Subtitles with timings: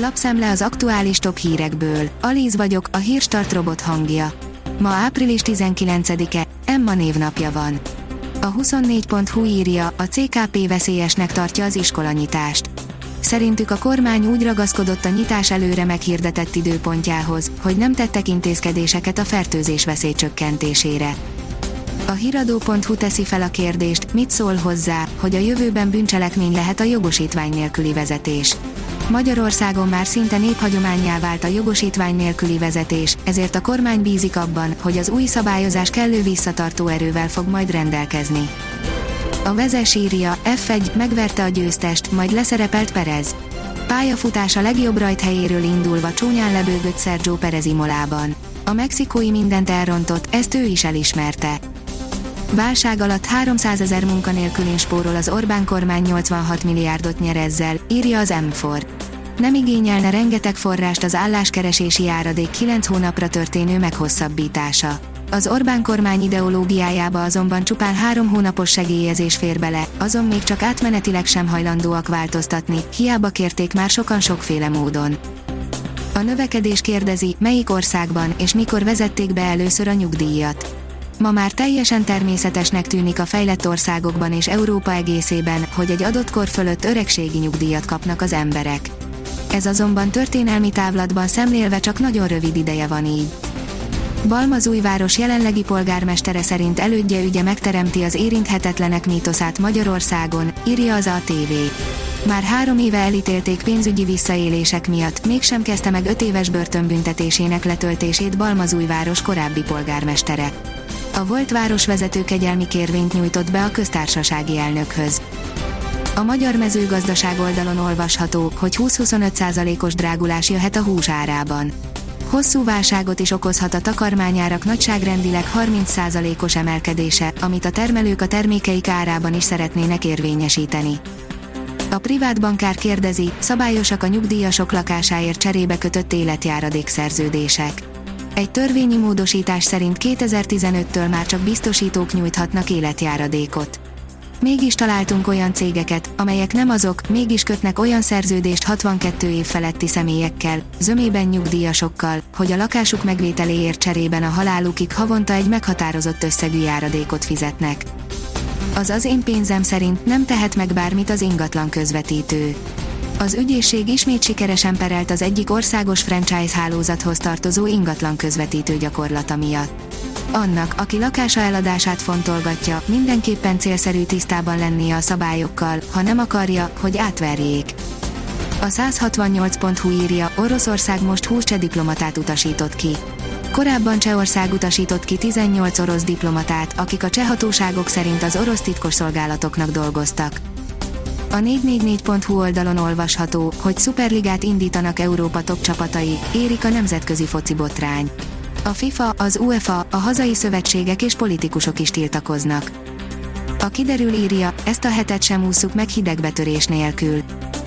[0.00, 2.08] Lapszemle az aktuális top hírekből.
[2.20, 4.32] Alíz vagyok, a hírstart robot hangja.
[4.78, 7.80] Ma április 19-e, Emma névnapja van.
[8.40, 12.70] A 24.hu írja, a CKP veszélyesnek tartja az iskolanyitást.
[13.20, 19.24] Szerintük a kormány úgy ragaszkodott a nyitás előre meghirdetett időpontjához, hogy nem tettek intézkedéseket a
[19.24, 21.14] fertőzés veszély csökkentésére.
[22.06, 26.84] A hiradó.hu teszi fel a kérdést, mit szól hozzá, hogy a jövőben bűncselekmény lehet a
[26.84, 28.56] jogosítvány nélküli vezetés.
[29.08, 34.98] Magyarországon már szinte néphagyományá vált a jogosítvány nélküli vezetés, ezért a kormány bízik abban, hogy
[34.98, 38.48] az új szabályozás kellő visszatartó erővel fog majd rendelkezni.
[39.44, 43.34] A vezes írja, F1 megverte a győztest, majd leszerepelt Perez.
[43.86, 48.34] Pályafutása legjobb rajthelyéről indulva csúnyán lebőgött Sergio Perez Imolában.
[48.64, 51.58] A mexikói mindent elrontott, ezt ő is elismerte.
[52.52, 58.34] Válság alatt 300 ezer munkanélkülén spórol az Orbán kormány 86 milliárdot nyer ezzel, írja az
[58.50, 58.82] M4.
[59.38, 64.98] Nem igényelne rengeteg forrást az álláskeresési járadék 9 hónapra történő meghosszabbítása.
[65.30, 71.26] Az Orbán kormány ideológiájába azonban csupán három hónapos segélyezés fér bele, azon még csak átmenetileg
[71.26, 75.16] sem hajlandóak változtatni, hiába kérték már sokan sokféle módon.
[76.14, 80.87] A növekedés kérdezi, melyik országban és mikor vezették be először a nyugdíjat.
[81.18, 86.48] Ma már teljesen természetesnek tűnik a fejlett országokban és Európa egészében, hogy egy adott kor
[86.48, 88.90] fölött öregségi nyugdíjat kapnak az emberek.
[89.52, 93.32] Ez azonban történelmi távlatban szemlélve csak nagyon rövid ideje van így.
[94.28, 101.52] Balmazújváros jelenlegi polgármestere szerint elődje ügye megteremti az érinthetetlenek mítoszát Magyarországon, írja az ATV.
[102.26, 109.22] Már három éve elítélték pénzügyi visszaélések miatt, mégsem kezdte meg öt éves börtönbüntetésének letöltését Balmazújváros
[109.22, 110.52] korábbi polgármestere.
[111.18, 115.22] A volt városvezető kegyelmi kérvényt nyújtott be a köztársasági elnökhöz.
[116.16, 121.72] A magyar mezőgazdaság oldalon olvasható, hogy 20-25%-os drágulás jöhet a hús árában.
[122.30, 129.34] Hosszú válságot is okozhat a takarmányárak nagyságrendileg 30%-os emelkedése, amit a termelők a termékeik árában
[129.34, 131.00] is szeretnének érvényesíteni.
[131.90, 137.72] A privát bankár kérdezi, szabályosak a nyugdíjasok lakásáért cserébe kötött életjáradék szerződések.
[138.38, 143.80] Egy törvényi módosítás szerint 2015-től már csak biztosítók nyújthatnak életjáradékot.
[144.40, 150.62] Mégis találtunk olyan cégeket, amelyek nem azok, mégis kötnek olyan szerződést 62 év feletti személyekkel,
[150.78, 157.84] zömében nyugdíjasokkal, hogy a lakásuk megvételéért cserében a halálukig havonta egy meghatározott összegű járadékot fizetnek.
[158.74, 162.54] Az az én pénzem szerint nem tehet meg bármit az ingatlan közvetítő.
[163.18, 169.96] Az ügyészség ismét sikeresen perelt az egyik országos franchise hálózathoz tartozó ingatlan közvetítő gyakorlata miatt.
[170.30, 176.96] Annak, aki lakása eladását fontolgatja, mindenképpen célszerű tisztában lennie a szabályokkal, ha nem akarja, hogy
[176.96, 177.74] átverjék.
[178.60, 182.96] A 168.hu írja, Oroszország most 20 cseh diplomatát utasított ki.
[183.52, 189.70] Korábban Csehország utasított ki 18 orosz diplomatát, akik a cseh hatóságok szerint az orosz titkosszolgálatoknak
[189.70, 190.40] dolgoztak.
[191.30, 198.10] A 444.hu oldalon olvasható, hogy szuperligát indítanak Európa top csapatai, érik a nemzetközi foci botrány.
[198.64, 202.70] A FIFA, az UEFA, a hazai szövetségek és politikusok is tiltakoznak.
[203.60, 207.22] A kiderül írja, ezt a hetet sem ússzuk meg hidegbetörés nélkül.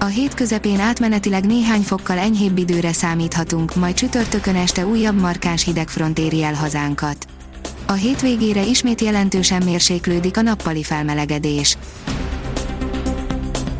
[0.00, 6.18] A hét közepén átmenetileg néhány fokkal enyhébb időre számíthatunk, majd csütörtökön este újabb markáns hidegfront
[6.18, 7.26] éri el hazánkat.
[7.86, 11.76] A hétvégére ismét jelentősen mérséklődik a nappali felmelegedés.